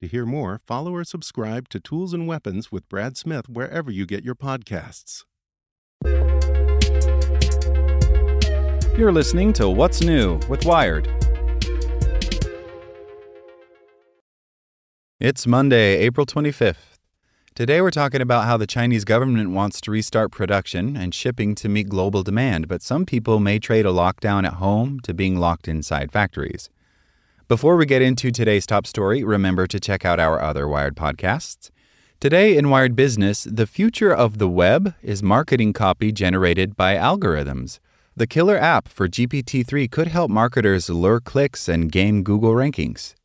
To 0.00 0.08
hear 0.08 0.24
more, 0.24 0.58
follow 0.66 0.94
or 0.94 1.04
subscribe 1.04 1.68
to 1.68 1.78
Tools 1.78 2.14
and 2.14 2.26
Weapons 2.26 2.72
with 2.72 2.88
Brad 2.88 3.18
Smith 3.18 3.50
wherever 3.50 3.90
you 3.90 4.06
get 4.06 4.24
your 4.24 4.34
podcasts. 4.34 5.24
You're 8.96 9.12
listening 9.12 9.52
to 9.54 9.68
What's 9.68 10.00
New 10.00 10.40
with 10.48 10.64
Wired. 10.64 11.06
It's 15.18 15.46
Monday, 15.46 15.98
April 15.98 16.24
25th. 16.24 16.96
Today 17.54 17.82
we're 17.82 17.90
talking 17.90 18.22
about 18.22 18.46
how 18.46 18.56
the 18.56 18.66
Chinese 18.66 19.04
government 19.04 19.50
wants 19.50 19.82
to 19.82 19.90
restart 19.90 20.32
production 20.32 20.96
and 20.96 21.14
shipping 21.14 21.54
to 21.56 21.68
meet 21.68 21.90
global 21.90 22.22
demand, 22.22 22.68
but 22.68 22.80
some 22.80 23.04
people 23.04 23.38
may 23.38 23.58
trade 23.58 23.84
a 23.84 23.90
lockdown 23.90 24.46
at 24.46 24.54
home 24.54 25.00
to 25.00 25.12
being 25.12 25.36
locked 25.38 25.68
inside 25.68 26.10
factories. 26.10 26.70
Before 27.50 27.76
we 27.76 27.84
get 27.84 28.00
into 28.00 28.30
today's 28.30 28.64
top 28.64 28.86
story, 28.86 29.24
remember 29.24 29.66
to 29.66 29.80
check 29.80 30.04
out 30.04 30.20
our 30.20 30.40
other 30.40 30.68
Wired 30.68 30.94
podcasts. 30.94 31.72
Today 32.20 32.56
in 32.56 32.70
Wired 32.70 32.94
Business, 32.94 33.42
the 33.42 33.66
future 33.66 34.14
of 34.14 34.38
the 34.38 34.48
web 34.48 34.94
is 35.02 35.20
marketing 35.20 35.72
copy 35.72 36.12
generated 36.12 36.76
by 36.76 36.94
algorithms. 36.94 37.80
The 38.14 38.28
killer 38.28 38.56
app 38.56 38.86
for 38.86 39.08
GPT 39.08 39.66
3 39.66 39.88
could 39.88 40.06
help 40.06 40.30
marketers 40.30 40.88
lure 40.88 41.18
clicks 41.18 41.68
and 41.68 41.90
game 41.90 42.22
Google 42.22 42.52
rankings. 42.52 43.16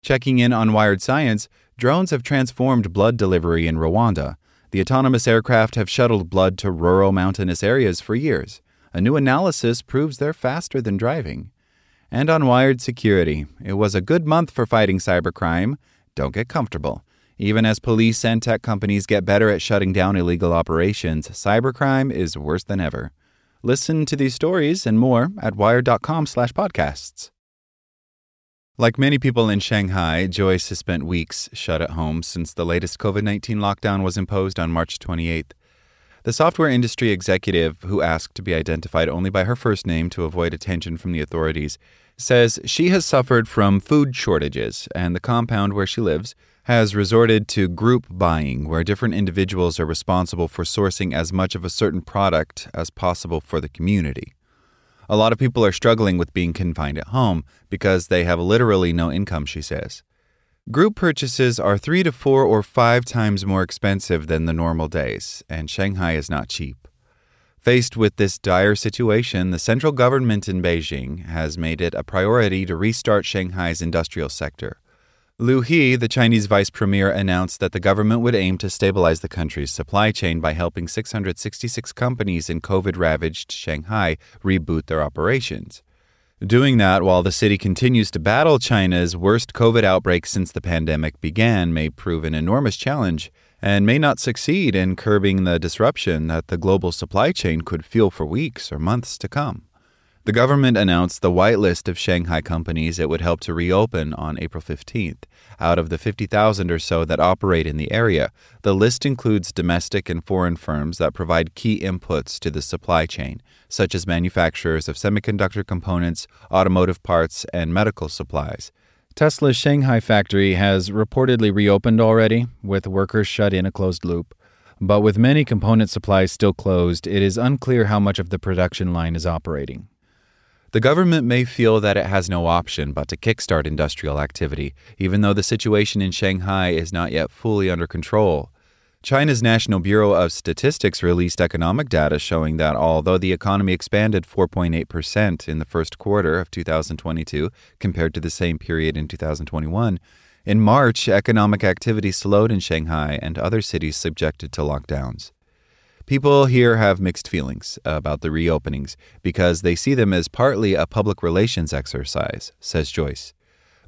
Checking 0.00 0.38
in 0.38 0.54
on 0.54 0.72
Wired 0.72 1.02
Science, 1.02 1.46
drones 1.76 2.10
have 2.10 2.22
transformed 2.22 2.94
blood 2.94 3.18
delivery 3.18 3.66
in 3.66 3.76
Rwanda. 3.76 4.36
The 4.70 4.80
autonomous 4.80 5.28
aircraft 5.28 5.74
have 5.74 5.90
shuttled 5.90 6.30
blood 6.30 6.56
to 6.60 6.70
rural 6.70 7.12
mountainous 7.12 7.62
areas 7.62 8.00
for 8.00 8.14
years. 8.14 8.62
A 8.94 9.02
new 9.02 9.14
analysis 9.14 9.82
proves 9.82 10.16
they're 10.16 10.32
faster 10.32 10.80
than 10.80 10.96
driving. 10.96 11.50
And 12.10 12.30
on 12.30 12.46
Wired 12.46 12.80
Security, 12.80 13.46
it 13.62 13.74
was 13.74 13.94
a 13.94 14.00
good 14.00 14.26
month 14.26 14.50
for 14.50 14.64
fighting 14.64 14.98
cybercrime. 14.98 15.76
Don't 16.14 16.34
get 16.34 16.48
comfortable. 16.48 17.04
Even 17.36 17.64
as 17.66 17.78
police 17.78 18.24
and 18.24 18.42
tech 18.42 18.62
companies 18.62 19.06
get 19.06 19.24
better 19.24 19.50
at 19.50 19.62
shutting 19.62 19.92
down 19.92 20.16
illegal 20.16 20.52
operations, 20.52 21.28
cybercrime 21.28 22.10
is 22.10 22.36
worse 22.36 22.64
than 22.64 22.80
ever. 22.80 23.12
Listen 23.62 24.06
to 24.06 24.16
these 24.16 24.34
stories 24.34 24.86
and 24.86 24.98
more 24.98 25.28
at 25.40 25.54
wired.com/podcasts. 25.54 27.30
Like 28.80 28.96
many 28.96 29.18
people 29.18 29.50
in 29.50 29.60
Shanghai, 29.60 30.28
Joyce 30.28 30.68
has 30.68 30.78
spent 30.78 31.02
weeks 31.04 31.48
shut 31.52 31.82
at 31.82 31.90
home 31.90 32.22
since 32.22 32.54
the 32.54 32.64
latest 32.64 32.98
COVID-19 32.98 33.56
lockdown 33.56 34.02
was 34.04 34.16
imposed 34.16 34.58
on 34.58 34.70
March 34.70 34.98
28th. 35.00 35.52
The 36.28 36.34
software 36.34 36.68
industry 36.68 37.08
executive, 37.08 37.80
who 37.84 38.02
asked 38.02 38.34
to 38.34 38.42
be 38.42 38.54
identified 38.54 39.08
only 39.08 39.30
by 39.30 39.44
her 39.44 39.56
first 39.56 39.86
name 39.86 40.10
to 40.10 40.24
avoid 40.24 40.52
attention 40.52 40.98
from 40.98 41.12
the 41.12 41.22
authorities, 41.22 41.78
says 42.18 42.60
she 42.66 42.90
has 42.90 43.06
suffered 43.06 43.48
from 43.48 43.80
food 43.80 44.14
shortages 44.14 44.88
and 44.94 45.16
the 45.16 45.20
compound 45.20 45.72
where 45.72 45.86
she 45.86 46.02
lives 46.02 46.34
has 46.64 46.94
resorted 46.94 47.48
to 47.48 47.66
group 47.66 48.06
buying, 48.10 48.68
where 48.68 48.84
different 48.84 49.14
individuals 49.14 49.80
are 49.80 49.86
responsible 49.86 50.48
for 50.48 50.64
sourcing 50.64 51.14
as 51.14 51.32
much 51.32 51.54
of 51.54 51.64
a 51.64 51.70
certain 51.70 52.02
product 52.02 52.68
as 52.74 52.90
possible 52.90 53.40
for 53.40 53.58
the 53.58 53.70
community. 53.70 54.34
A 55.08 55.16
lot 55.16 55.32
of 55.32 55.38
people 55.38 55.64
are 55.64 55.72
struggling 55.72 56.18
with 56.18 56.34
being 56.34 56.52
confined 56.52 56.98
at 56.98 57.08
home 57.08 57.42
because 57.70 58.08
they 58.08 58.24
have 58.24 58.38
literally 58.38 58.92
no 58.92 59.10
income, 59.10 59.46
she 59.46 59.62
says. 59.62 60.02
Group 60.70 60.96
purchases 60.96 61.58
are 61.58 61.78
three 61.78 62.02
to 62.02 62.12
four 62.12 62.44
or 62.44 62.62
five 62.62 63.06
times 63.06 63.46
more 63.46 63.62
expensive 63.62 64.26
than 64.26 64.44
the 64.44 64.52
normal 64.52 64.86
days, 64.86 65.42
and 65.48 65.70
Shanghai 65.70 66.12
is 66.12 66.28
not 66.28 66.50
cheap. 66.50 66.86
Faced 67.58 67.96
with 67.96 68.16
this 68.16 68.38
dire 68.38 68.74
situation, 68.74 69.50
the 69.50 69.58
central 69.58 69.92
government 69.92 70.46
in 70.46 70.60
Beijing 70.60 71.24
has 71.24 71.56
made 71.56 71.80
it 71.80 71.94
a 71.94 72.04
priority 72.04 72.66
to 72.66 72.76
restart 72.76 73.24
Shanghai's 73.24 73.80
industrial 73.80 74.28
sector. 74.28 74.78
Liu 75.38 75.62
He, 75.62 75.96
the 75.96 76.06
Chinese 76.06 76.44
vice 76.44 76.68
premier, 76.68 77.10
announced 77.10 77.60
that 77.60 77.72
the 77.72 77.80
government 77.80 78.20
would 78.20 78.34
aim 78.34 78.58
to 78.58 78.68
stabilize 78.68 79.20
the 79.20 79.28
country's 79.28 79.70
supply 79.70 80.12
chain 80.12 80.38
by 80.38 80.52
helping 80.52 80.86
666 80.86 81.92
companies 81.94 82.50
in 82.50 82.60
COVID 82.60 82.98
ravaged 82.98 83.50
Shanghai 83.52 84.18
reboot 84.44 84.84
their 84.84 85.02
operations. 85.02 85.82
Doing 86.46 86.78
that 86.78 87.02
while 87.02 87.24
the 87.24 87.32
city 87.32 87.58
continues 87.58 88.12
to 88.12 88.20
battle 88.20 88.60
China's 88.60 89.16
worst 89.16 89.54
COVID 89.54 89.82
outbreak 89.82 90.24
since 90.24 90.52
the 90.52 90.60
pandemic 90.60 91.20
began 91.20 91.74
may 91.74 91.90
prove 91.90 92.22
an 92.22 92.32
enormous 92.32 92.76
challenge 92.76 93.32
and 93.60 93.84
may 93.84 93.98
not 93.98 94.20
succeed 94.20 94.76
in 94.76 94.94
curbing 94.94 95.42
the 95.42 95.58
disruption 95.58 96.28
that 96.28 96.46
the 96.46 96.56
global 96.56 96.92
supply 96.92 97.32
chain 97.32 97.62
could 97.62 97.84
feel 97.84 98.08
for 98.08 98.24
weeks 98.24 98.70
or 98.70 98.78
months 98.78 99.18
to 99.18 99.26
come. 99.26 99.62
The 100.28 100.32
government 100.32 100.76
announced 100.76 101.22
the 101.22 101.30
whitelist 101.30 101.88
of 101.88 101.98
Shanghai 101.98 102.42
companies 102.42 102.98
it 102.98 103.08
would 103.08 103.22
help 103.22 103.40
to 103.40 103.54
reopen 103.54 104.12
on 104.12 104.38
April 104.42 104.62
15th. 104.62 105.22
Out 105.58 105.78
of 105.78 105.88
the 105.88 105.96
50,000 105.96 106.70
or 106.70 106.78
so 106.78 107.06
that 107.06 107.18
operate 107.18 107.66
in 107.66 107.78
the 107.78 107.90
area, 107.90 108.30
the 108.60 108.74
list 108.74 109.06
includes 109.06 109.54
domestic 109.54 110.10
and 110.10 110.22
foreign 110.22 110.56
firms 110.56 110.98
that 110.98 111.14
provide 111.14 111.54
key 111.54 111.80
inputs 111.80 112.38
to 112.40 112.50
the 112.50 112.60
supply 112.60 113.06
chain, 113.06 113.40
such 113.70 113.94
as 113.94 114.06
manufacturers 114.06 114.86
of 114.86 114.96
semiconductor 114.96 115.66
components, 115.66 116.26
automotive 116.52 117.02
parts, 117.02 117.46
and 117.54 117.72
medical 117.72 118.10
supplies. 118.10 118.70
Tesla's 119.14 119.56
Shanghai 119.56 119.98
factory 119.98 120.56
has 120.56 120.90
reportedly 120.90 121.54
reopened 121.54 122.02
already, 122.02 122.48
with 122.62 122.86
workers 122.86 123.26
shut 123.26 123.54
in 123.54 123.64
a 123.64 123.72
closed 123.72 124.04
loop. 124.04 124.34
But 124.78 125.00
with 125.00 125.16
many 125.16 125.46
component 125.46 125.88
supplies 125.88 126.32
still 126.32 126.52
closed, 126.52 127.06
it 127.06 127.22
is 127.22 127.38
unclear 127.38 127.86
how 127.86 127.98
much 127.98 128.18
of 128.18 128.28
the 128.28 128.38
production 128.38 128.92
line 128.92 129.16
is 129.16 129.24
operating. 129.24 129.88
The 130.72 130.80
government 130.80 131.26
may 131.26 131.46
feel 131.46 131.80
that 131.80 131.96
it 131.96 132.04
has 132.04 132.28
no 132.28 132.46
option 132.46 132.92
but 132.92 133.08
to 133.08 133.16
kickstart 133.16 133.66
industrial 133.66 134.20
activity, 134.20 134.74
even 134.98 135.22
though 135.22 135.32
the 135.32 135.42
situation 135.42 136.02
in 136.02 136.10
Shanghai 136.10 136.70
is 136.70 136.92
not 136.92 137.10
yet 137.10 137.30
fully 137.30 137.70
under 137.70 137.86
control. 137.86 138.50
China's 139.02 139.42
National 139.42 139.80
Bureau 139.80 140.12
of 140.12 140.30
Statistics 140.30 141.02
released 141.02 141.40
economic 141.40 141.88
data 141.88 142.18
showing 142.18 142.58
that 142.58 142.76
although 142.76 143.16
the 143.16 143.32
economy 143.32 143.72
expanded 143.72 144.24
4.8% 144.24 145.48
in 145.48 145.58
the 145.58 145.64
first 145.64 145.96
quarter 145.96 146.38
of 146.38 146.50
2022 146.50 147.48
compared 147.78 148.12
to 148.12 148.20
the 148.20 148.28
same 148.28 148.58
period 148.58 148.94
in 148.94 149.08
2021, 149.08 149.98
in 150.44 150.60
March, 150.60 151.08
economic 151.08 151.64
activity 151.64 152.12
slowed 152.12 152.52
in 152.52 152.60
Shanghai 152.60 153.18
and 153.22 153.38
other 153.38 153.62
cities 153.62 153.96
subjected 153.96 154.52
to 154.52 154.60
lockdowns. 154.60 155.32
People 156.08 156.46
here 156.46 156.78
have 156.78 157.02
mixed 157.02 157.28
feelings 157.28 157.78
about 157.84 158.22
the 158.22 158.30
reopenings 158.30 158.96
because 159.22 159.60
they 159.60 159.74
see 159.74 159.92
them 159.92 160.14
as 160.14 160.26
partly 160.26 160.72
a 160.72 160.86
public 160.86 161.22
relations 161.22 161.74
exercise, 161.74 162.50
says 162.60 162.90
Joyce. 162.90 163.34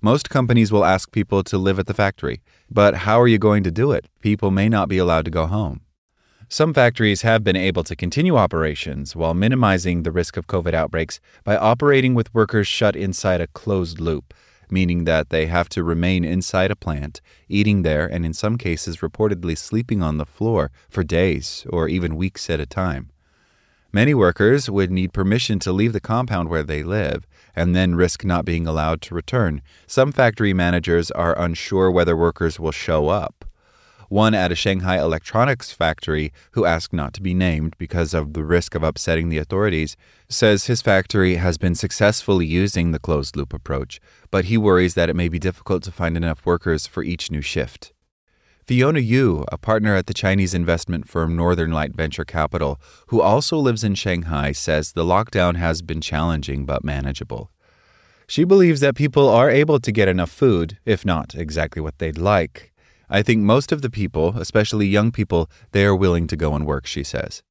Most 0.02 0.28
companies 0.28 0.70
will 0.70 0.84
ask 0.84 1.12
people 1.12 1.42
to 1.42 1.56
live 1.56 1.78
at 1.78 1.86
the 1.86 1.94
factory, 1.94 2.42
but 2.70 2.94
how 3.08 3.18
are 3.18 3.26
you 3.26 3.38
going 3.38 3.62
to 3.62 3.70
do 3.70 3.90
it? 3.92 4.04
People 4.20 4.50
may 4.50 4.68
not 4.68 4.86
be 4.86 4.98
allowed 4.98 5.24
to 5.24 5.30
go 5.30 5.46
home. 5.46 5.80
Some 6.50 6.74
factories 6.74 7.22
have 7.22 7.42
been 7.42 7.56
able 7.56 7.84
to 7.84 7.96
continue 7.96 8.36
operations 8.36 9.16
while 9.16 9.32
minimizing 9.32 10.02
the 10.02 10.12
risk 10.12 10.36
of 10.36 10.46
COVID 10.46 10.74
outbreaks 10.74 11.20
by 11.42 11.56
operating 11.56 12.12
with 12.12 12.34
workers 12.34 12.66
shut 12.66 12.96
inside 12.96 13.40
a 13.40 13.46
closed 13.46 13.98
loop. 13.98 14.34
Meaning 14.70 15.04
that 15.04 15.30
they 15.30 15.46
have 15.46 15.68
to 15.70 15.84
remain 15.84 16.24
inside 16.24 16.70
a 16.70 16.76
plant, 16.76 17.20
eating 17.48 17.82
there, 17.82 18.06
and 18.06 18.24
in 18.24 18.32
some 18.32 18.56
cases 18.56 18.98
reportedly 18.98 19.56
sleeping 19.56 20.02
on 20.02 20.18
the 20.18 20.26
floor 20.26 20.70
for 20.88 21.02
days 21.04 21.66
or 21.70 21.88
even 21.88 22.16
weeks 22.16 22.48
at 22.50 22.60
a 22.60 22.66
time. 22.66 23.10
Many 23.92 24.14
workers 24.14 24.70
would 24.70 24.90
need 24.90 25.12
permission 25.12 25.58
to 25.60 25.72
leave 25.72 25.92
the 25.92 26.00
compound 26.00 26.48
where 26.48 26.62
they 26.62 26.82
live 26.84 27.26
and 27.56 27.74
then 27.74 27.96
risk 27.96 28.24
not 28.24 28.44
being 28.44 28.66
allowed 28.66 29.02
to 29.02 29.14
return. 29.14 29.62
Some 29.86 30.12
factory 30.12 30.54
managers 30.54 31.10
are 31.10 31.36
unsure 31.36 31.90
whether 31.90 32.16
workers 32.16 32.60
will 32.60 32.70
show 32.70 33.08
up 33.08 33.39
one 34.10 34.34
at 34.34 34.50
a 34.50 34.56
Shanghai 34.56 34.98
electronics 34.98 35.70
factory 35.70 36.32
who 36.52 36.64
asked 36.64 36.92
not 36.92 37.14
to 37.14 37.22
be 37.22 37.32
named 37.32 37.76
because 37.78 38.12
of 38.12 38.32
the 38.32 38.44
risk 38.44 38.74
of 38.74 38.82
upsetting 38.82 39.28
the 39.28 39.38
authorities, 39.38 39.96
says 40.28 40.66
his 40.66 40.82
factory 40.82 41.36
has 41.36 41.58
been 41.58 41.76
successfully 41.76 42.44
using 42.44 42.90
the 42.90 42.98
closed 42.98 43.36
loop 43.36 43.54
approach, 43.54 44.00
but 44.32 44.46
he 44.46 44.58
worries 44.58 44.94
that 44.94 45.08
it 45.08 45.14
may 45.14 45.28
be 45.28 45.38
difficult 45.38 45.84
to 45.84 45.92
find 45.92 46.16
enough 46.16 46.44
workers 46.44 46.88
for 46.88 47.04
each 47.04 47.30
new 47.30 47.40
shift. 47.40 47.92
Fiona 48.66 48.98
Yu, 48.98 49.44
a 49.50 49.56
partner 49.56 49.94
at 49.94 50.06
the 50.06 50.14
Chinese 50.14 50.54
investment 50.54 51.08
firm 51.08 51.36
Northern 51.36 51.70
Light 51.70 51.94
Venture 51.94 52.24
Capital, 52.24 52.80
who 53.08 53.20
also 53.20 53.58
lives 53.58 53.84
in 53.84 53.94
Shanghai, 53.94 54.50
says 54.50 54.92
the 54.92 55.04
lockdown 55.04 55.56
has 55.56 55.82
been 55.82 56.00
challenging 56.00 56.66
but 56.66 56.84
manageable. 56.84 57.50
She 58.26 58.44
believes 58.44 58.80
that 58.80 58.94
people 58.96 59.28
are 59.28 59.50
able 59.50 59.80
to 59.80 59.92
get 59.92 60.08
enough 60.08 60.30
food, 60.30 60.78
if 60.84 61.04
not 61.04 61.34
exactly 61.34 61.80
what 61.82 61.98
they'd 61.98 62.18
like, 62.18 62.72
I 63.12 63.22
think 63.22 63.42
most 63.42 63.72
of 63.72 63.82
the 63.82 63.90
people, 63.90 64.34
especially 64.38 64.86
young 64.86 65.10
people, 65.10 65.50
they 65.72 65.84
are 65.84 65.96
willing 65.96 66.28
to 66.28 66.36
go 66.36 66.54
and 66.54 66.64
work, 66.64 66.86
she 66.86 67.02
says. 67.02 67.42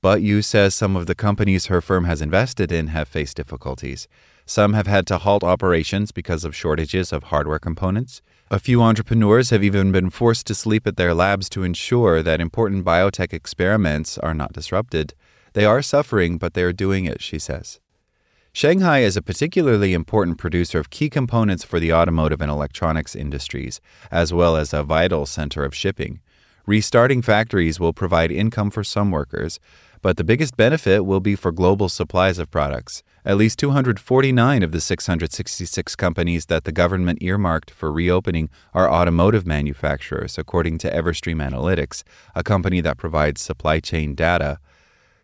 But 0.00 0.22
Yu 0.22 0.40
says 0.40 0.74
some 0.74 0.94
of 0.94 1.06
the 1.06 1.16
companies 1.16 1.66
her 1.66 1.80
firm 1.80 2.04
has 2.04 2.22
invested 2.22 2.70
in 2.70 2.86
have 2.86 3.08
faced 3.08 3.36
difficulties. 3.36 4.06
Some 4.46 4.72
have 4.72 4.86
had 4.86 5.08
to 5.08 5.18
halt 5.18 5.42
operations 5.42 6.12
because 6.12 6.44
of 6.44 6.54
shortages 6.54 7.12
of 7.12 7.24
hardware 7.24 7.58
components. 7.58 8.22
A 8.52 8.60
few 8.60 8.82
entrepreneurs 8.82 9.50
have 9.50 9.64
even 9.64 9.92
been 9.92 10.10
forced 10.10 10.46
to 10.46 10.54
sleep 10.54 10.86
at 10.86 10.96
their 10.96 11.12
labs 11.12 11.48
to 11.50 11.64
ensure 11.64 12.22
that 12.22 12.40
important 12.40 12.84
biotech 12.84 13.32
experiments 13.32 14.16
are 14.16 14.34
not 14.34 14.52
disrupted. 14.52 15.14
They 15.52 15.64
are 15.64 15.82
suffering, 15.82 16.38
but 16.38 16.54
they 16.54 16.62
are 16.62 16.72
doing 16.72 17.04
it, 17.04 17.20
she 17.20 17.38
says. 17.38 17.80
Shanghai 18.52 18.98
is 19.00 19.16
a 19.16 19.22
particularly 19.22 19.94
important 19.94 20.36
producer 20.36 20.80
of 20.80 20.90
key 20.90 21.08
components 21.08 21.62
for 21.62 21.78
the 21.78 21.92
automotive 21.92 22.40
and 22.40 22.50
electronics 22.50 23.14
industries, 23.14 23.80
as 24.10 24.32
well 24.32 24.56
as 24.56 24.72
a 24.72 24.82
vital 24.82 25.24
center 25.24 25.64
of 25.64 25.72
shipping. 25.72 26.20
Restarting 26.66 27.22
factories 27.22 27.78
will 27.78 27.92
provide 27.92 28.32
income 28.32 28.70
for 28.70 28.82
some 28.82 29.12
workers, 29.12 29.60
but 30.02 30.16
the 30.16 30.24
biggest 30.24 30.56
benefit 30.56 31.04
will 31.04 31.20
be 31.20 31.36
for 31.36 31.52
global 31.52 31.88
supplies 31.88 32.38
of 32.38 32.50
products. 32.50 33.04
At 33.24 33.36
least 33.36 33.58
249 33.60 34.62
of 34.64 34.72
the 34.72 34.80
666 34.80 35.94
companies 35.94 36.46
that 36.46 36.64
the 36.64 36.72
government 36.72 37.22
earmarked 37.22 37.70
for 37.70 37.92
reopening 37.92 38.50
are 38.74 38.90
automotive 38.90 39.46
manufacturers, 39.46 40.38
according 40.38 40.78
to 40.78 40.90
Everstream 40.90 41.36
Analytics, 41.36 42.02
a 42.34 42.42
company 42.42 42.80
that 42.80 42.98
provides 42.98 43.40
supply 43.40 43.78
chain 43.78 44.16
data. 44.16 44.58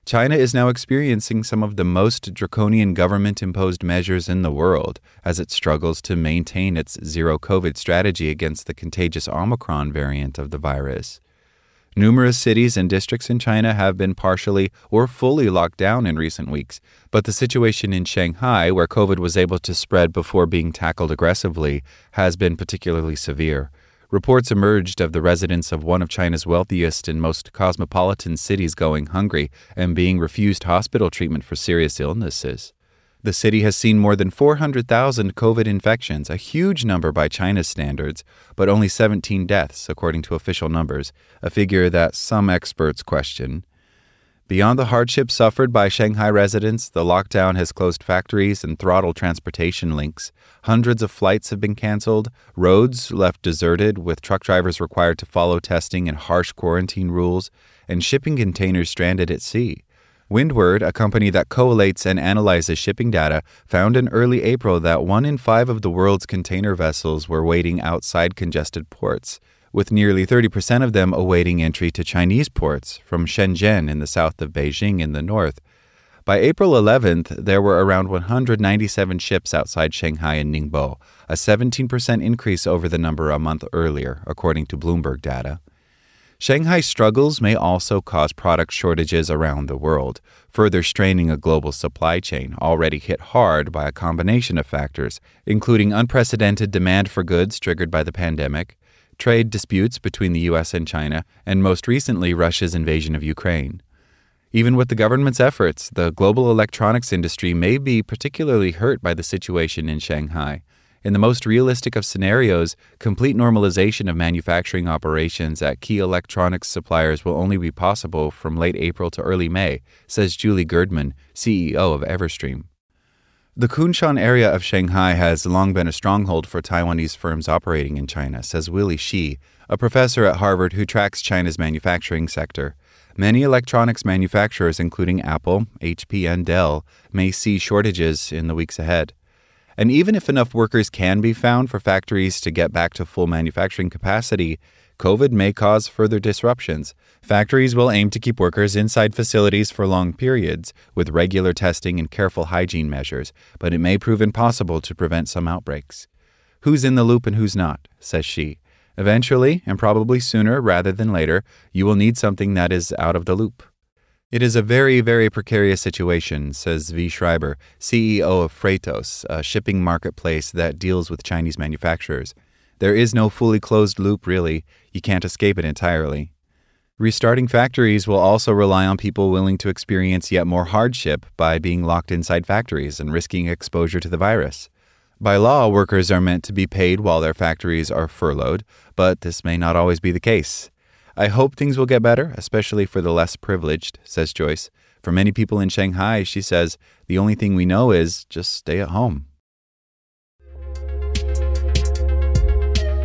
China 0.06 0.37
is 0.37 0.55
now 0.55 0.69
experiencing 0.69 1.43
some 1.43 1.64
of 1.64 1.75
the 1.75 1.85
most 1.85 2.32
draconian 2.32 2.94
government 2.94 3.43
imposed 3.43 3.82
measures 3.82 4.29
in 4.29 4.43
the 4.43 4.53
world 4.53 5.00
as 5.25 5.41
it 5.41 5.50
struggles 5.50 6.00
to 6.00 6.14
maintain 6.14 6.76
its 6.76 6.97
zero 7.05 7.41
COVID 7.41 7.76
strategy 7.76 8.31
against 8.31 8.69
the 8.69 8.73
contagious 8.73 9.26
Omicron 9.26 9.93
variant 9.93 10.38
of 10.38 10.53
the 10.53 10.58
virus. 10.58 11.19
Numerous 11.97 12.38
cities 12.38 12.76
and 12.76 12.88
districts 12.88 13.31
in 13.31 13.41
China 13.41 13.75
have 13.75 13.97
been 13.97 14.14
partially 14.14 14.70
or 14.93 15.08
fully 15.08 15.50
locked 15.50 15.79
down 15.79 16.06
in 16.06 16.14
recent 16.14 16.50
weeks, 16.50 16.81
but 17.11 17.25
the 17.25 17.32
situation 17.32 17.93
in 17.93 18.05
Shanghai, 18.05 18.70
where 18.70 18.87
COVID 18.87 19.19
was 19.19 19.37
able 19.37 19.58
to 19.58 19.75
spread 19.75 20.12
before 20.12 20.47
being 20.47 20.70
tackled 20.70 21.11
aggressively, 21.11 21.82
has 22.12 22.37
been 22.37 22.56
particularly 22.56 23.17
severe. 23.17 23.73
Reports 24.11 24.53
emerged 24.53 25.00
of 25.00 25.12
the 25.12 25.20
residents 25.20 25.73
of 25.73 25.82
one 25.82 26.00
of 26.00 26.08
China's 26.08 26.47
wealthiest 26.47 27.08
and 27.08 27.20
most 27.20 27.53
cosmopolitan 27.53 28.37
cities 28.37 28.76
going 28.76 29.06
hungry 29.06 29.50
and 29.75 29.97
being 29.97 30.20
refused 30.20 30.62
hospital 30.62 31.11
treatment 31.11 31.43
for 31.43 31.56
serious 31.56 31.99
illnesses. 31.99 32.73
The 33.25 33.32
city 33.32 33.62
has 33.62 33.76
seen 33.76 33.99
more 33.99 34.14
than 34.14 34.31
400,000 34.31 35.35
COVID 35.35 35.67
infections, 35.67 36.31
a 36.31 36.37
huge 36.37 36.85
number 36.85 37.11
by 37.11 37.26
China's 37.26 37.67
standards, 37.67 38.23
but 38.55 38.69
only 38.69 38.87
17 38.87 39.44
deaths, 39.44 39.88
according 39.88 40.23
to 40.23 40.37
official 40.37 40.69
numbers, 40.69 41.12
a 41.43 41.50
figure 41.50 41.91
that 41.91 42.14
some 42.14 42.49
experts 42.49 43.03
question. 43.03 43.64
Beyond 44.48 44.78
the 44.78 44.84
hardship 44.87 45.28
suffered 45.32 45.72
by 45.72 45.88
Shanghai 45.88 46.31
residents, 46.31 46.88
the 46.88 47.02
lockdown 47.02 47.56
has 47.56 47.72
closed 47.72 48.00
factories 48.00 48.62
and 48.62 48.78
throttled 48.78 49.16
transportation 49.16 49.96
links. 49.96 50.31
Hundreds 50.62 51.02
of 51.02 51.10
flights 51.10 51.50
have 51.50 51.58
been 51.58 51.75
canceled, 51.75 52.28
roads 52.54 53.10
left 53.10 53.43
deserted 53.43 53.98
with 53.98 54.20
truck 54.20 54.44
drivers 54.44 54.81
required 54.81 55.19
to 55.19 55.26
follow 55.26 55.58
testing 55.58 56.08
and 56.08 56.16
harsh 56.16 56.52
quarantine 56.52 57.10
rules, 57.10 57.50
and 57.88 58.04
shipping 58.04 58.37
containers 58.37 58.88
stranded 58.88 59.32
at 59.32 59.43
sea. 59.43 59.82
Windward, 60.28 60.81
a 60.81 60.93
company 60.93 61.28
that 61.31 61.48
collates 61.48 62.06
and 62.06 62.20
analyzes 62.20 62.78
shipping 62.78 63.10
data, 63.10 63.43
found 63.66 63.96
in 63.96 64.06
early 64.10 64.44
April 64.44 64.78
that 64.78 65.04
one 65.04 65.25
in 65.25 65.38
five 65.38 65.69
of 65.69 65.82
the 65.82 65.90
world's 65.90 66.25
container 66.25 66.76
vessels 66.76 67.28
were 67.28 67.44
waiting 67.44 67.81
outside 67.81 68.37
congested 68.37 68.90
ports 68.90 69.40
with 69.72 69.92
nearly 69.92 70.26
30% 70.26 70.82
of 70.82 70.92
them 70.92 71.12
awaiting 71.12 71.62
entry 71.62 71.90
to 71.90 72.04
Chinese 72.04 72.48
ports 72.48 72.98
from 73.04 73.26
Shenzhen 73.26 73.90
in 73.90 73.98
the 73.98 74.06
south 74.06 74.40
of 74.40 74.52
Beijing 74.52 75.00
in 75.00 75.12
the 75.12 75.22
north. 75.22 75.60
By 76.24 76.38
April 76.38 76.72
11th, 76.72 77.28
there 77.44 77.62
were 77.62 77.84
around 77.84 78.08
197 78.08 79.20
ships 79.20 79.54
outside 79.54 79.94
Shanghai 79.94 80.34
and 80.34 80.52
Ningbo, 80.52 80.96
a 81.28 81.34
17% 81.34 82.22
increase 82.22 82.66
over 82.66 82.88
the 82.88 82.98
number 82.98 83.30
a 83.30 83.38
month 83.38 83.62
earlier, 83.72 84.22
according 84.26 84.66
to 84.66 84.76
Bloomberg 84.76 85.20
data. 85.20 85.60
Shanghai 86.38 86.80
struggles 86.80 87.40
may 87.40 87.54
also 87.54 88.02
cause 88.02 88.32
product 88.32 88.72
shortages 88.72 89.30
around 89.30 89.66
the 89.66 89.76
world, 89.76 90.20
further 90.50 90.82
straining 90.82 91.30
a 91.30 91.36
global 91.38 91.72
supply 91.72 92.20
chain 92.20 92.56
already 92.60 92.98
hit 92.98 93.20
hard 93.20 93.72
by 93.72 93.88
a 93.88 93.92
combination 93.92 94.58
of 94.58 94.66
factors, 94.66 95.19
including 95.46 95.94
unprecedented 95.94 96.70
demand 96.70 97.08
for 97.08 97.22
goods 97.22 97.58
triggered 97.58 97.90
by 97.90 98.02
the 98.02 98.12
pandemic, 98.12 98.76
trade 99.18 99.50
disputes 99.50 99.98
between 99.98 100.32
the 100.32 100.40
US 100.40 100.74
and 100.74 100.86
China, 100.86 101.24
and 101.44 101.62
most 101.62 101.88
recently, 101.88 102.34
Russia's 102.34 102.74
invasion 102.74 103.14
of 103.14 103.22
Ukraine. 103.22 103.82
Even 104.52 104.76
with 104.76 104.88
the 104.88 104.94
government's 104.94 105.40
efforts, 105.40 105.90
the 105.90 106.10
global 106.12 106.50
electronics 106.50 107.12
industry 107.12 107.52
may 107.52 107.78
be 107.78 108.02
particularly 108.02 108.72
hurt 108.72 109.02
by 109.02 109.12
the 109.12 109.22
situation 109.22 109.88
in 109.88 109.98
Shanghai. 109.98 110.62
In 111.04 111.12
the 111.12 111.18
most 111.18 111.46
realistic 111.46 111.94
of 111.94 112.04
scenarios, 112.04 112.74
complete 112.98 113.36
normalization 113.36 114.10
of 114.10 114.16
manufacturing 114.16 114.88
operations 114.88 115.62
at 115.62 115.80
key 115.80 115.98
electronics 115.98 116.69
suppliers 116.69 117.24
will 117.24 117.36
only 117.36 117.56
be 117.56 117.70
possible 117.70 118.31
from 118.31 118.56
late 118.56 118.76
April 118.76 119.10
to 119.12 119.22
early 119.22 119.48
May, 119.48 119.82
says 120.06 120.34
Julie 120.34 120.67
Gerdeman, 120.67 121.12
CEO 121.34 121.94
of 121.94 122.00
Everstream. 122.00 122.64
The 123.58 123.69
Kunshan 123.69 124.20
area 124.20 124.55
of 124.55 124.63
Shanghai 124.63 125.15
has 125.15 125.46
long 125.46 125.72
been 125.72 125.89
a 125.89 125.93
stronghold 125.93 126.46
for 126.46 126.60
Taiwanese 126.60 127.17
firms 127.17 127.48
operating 127.48 127.96
in 127.96 128.06
China, 128.06 128.43
says 128.43 128.69
Willy 128.69 128.98
Shih, 128.98 129.39
a 129.70 129.79
professor 129.79 130.27
at 130.27 130.36
Harvard 130.36 130.75
who 130.75 130.84
tracks 130.84 131.22
China's 131.22 131.58
manufacturing 131.58 132.29
sector. 132.29 132.75
Many 133.17 133.41
electronics 133.41 134.05
manufacturers, 134.05 134.79
including 134.79 135.22
Apple, 135.22 135.69
HP, 135.81 136.31
and 136.31 136.44
Dell, 136.44 136.84
may 137.15 137.31
see 137.31 137.58
shortages 137.58 138.31
in 138.31 138.46
the 138.46 138.55
weeks 138.55 138.79
ahead. 138.79 139.15
And 139.79 139.91
even 139.91 140.15
if 140.15 140.29
enough 140.29 140.53
workers 140.53 140.91
can 140.91 141.22
be 141.22 141.32
found 141.32 141.70
for 141.70 141.81
factories 141.81 142.43
to 142.43 142.51
get 142.51 142.75
back 142.75 142.93
to 142.93 143.06
full 143.06 143.27
manufacturing 143.27 143.89
capacity, 143.89 144.58
COVID 144.98 145.31
may 145.31 145.53
cause 145.53 145.88
further 145.88 146.19
disruptions. 146.19 146.94
Factories 147.20 147.76
will 147.76 147.91
aim 147.91 148.08
to 148.10 148.19
keep 148.19 148.41
workers 148.41 148.74
inside 148.74 149.15
facilities 149.15 149.70
for 149.70 149.86
long 149.86 150.15
periods 150.15 150.72
with 150.94 151.10
regular 151.10 151.53
testing 151.53 151.98
and 152.00 152.10
careful 152.10 152.46
hygiene 152.46 152.88
measures, 152.88 153.32
but 153.58 153.74
it 153.74 153.79
may 153.79 153.98
prove 153.98 154.22
impossible 154.22 154.81
to 154.81 154.94
prevent 154.94 155.29
some 155.29 155.46
outbreaks. 155.46 156.08
Who's 156.62 156.84
in 156.84 156.94
the 156.94 157.05
loop 157.05 157.26
and 157.26 157.36
who's 157.36 157.55
not, 157.55 157.88
says 158.00 158.24
Shih. 158.24 158.58
Eventually, 158.96 159.62
and 159.67 159.79
probably 159.79 160.19
sooner 160.19 160.62
rather 160.62 160.93
than 160.93 161.12
later, 161.12 161.44
you 161.72 161.84
will 161.84 161.94
need 161.94 162.17
something 162.17 162.55
that 162.55 162.72
is 162.72 162.94
out 162.98 163.17
of 163.17 163.26
the 163.26 163.34
loop. 163.34 163.62
It 164.32 164.43
is 164.43 164.56
a 164.56 164.62
very, 164.62 165.03
very 165.03 165.31
precarious 165.31 165.81
situation, 165.81 166.53
says 166.53 166.91
Zvi 166.91 167.12
Schreiber, 167.12 167.58
CEO 167.79 168.43
of 168.43 168.53
Freightos, 168.53 169.24
a 169.29 169.43
shipping 169.43 169.84
marketplace 169.84 170.50
that 170.50 170.79
deals 170.79 171.10
with 171.10 171.22
Chinese 171.22 171.58
manufacturers. 171.58 172.34
There 172.78 172.94
is 172.94 173.14
no 173.14 173.28
fully 173.28 173.58
closed 173.60 173.98
loop, 173.98 174.26
really. 174.26 174.64
You 174.92 175.00
can't 175.00 175.24
escape 175.24 175.58
it 175.58 175.64
entirely. 175.64 176.32
Restarting 176.98 177.48
factories 177.48 178.06
will 178.06 178.18
also 178.18 178.52
rely 178.52 178.86
on 178.86 178.96
people 178.96 179.30
willing 179.30 179.58
to 179.58 179.68
experience 179.68 180.32
yet 180.32 180.46
more 180.46 180.66
hardship 180.66 181.26
by 181.36 181.58
being 181.58 181.84
locked 181.84 182.10
inside 182.10 182.46
factories 182.46 183.00
and 183.00 183.12
risking 183.12 183.48
exposure 183.48 184.00
to 184.00 184.08
the 184.08 184.16
virus. 184.16 184.70
By 185.20 185.36
law, 185.36 185.68
workers 185.68 186.10
are 186.10 186.20
meant 186.20 186.44
to 186.44 186.52
be 186.52 186.66
paid 186.66 187.00
while 187.00 187.20
their 187.20 187.34
factories 187.34 187.90
are 187.90 188.08
furloughed, 188.08 188.64
but 188.94 189.22
this 189.22 189.44
may 189.44 189.56
not 189.56 189.76
always 189.76 190.00
be 190.00 190.12
the 190.12 190.20
case. 190.20 190.70
I 191.16 191.28
hope 191.28 191.56
things 191.56 191.78
will 191.78 191.86
get 191.86 192.02
better, 192.02 192.34
especially 192.36 192.84
for 192.84 193.00
the 193.00 193.12
less 193.12 193.36
privileged, 193.36 193.98
says 194.04 194.34
Joyce. 194.34 194.70
For 195.02 195.12
many 195.12 195.32
people 195.32 195.60
in 195.60 195.70
Shanghai, 195.70 196.22
she 196.22 196.42
says, 196.42 196.76
the 197.06 197.16
only 197.16 197.34
thing 197.34 197.54
we 197.54 197.64
know 197.64 197.90
is 197.90 198.26
just 198.26 198.52
stay 198.52 198.80
at 198.80 198.88
home. 198.88 199.26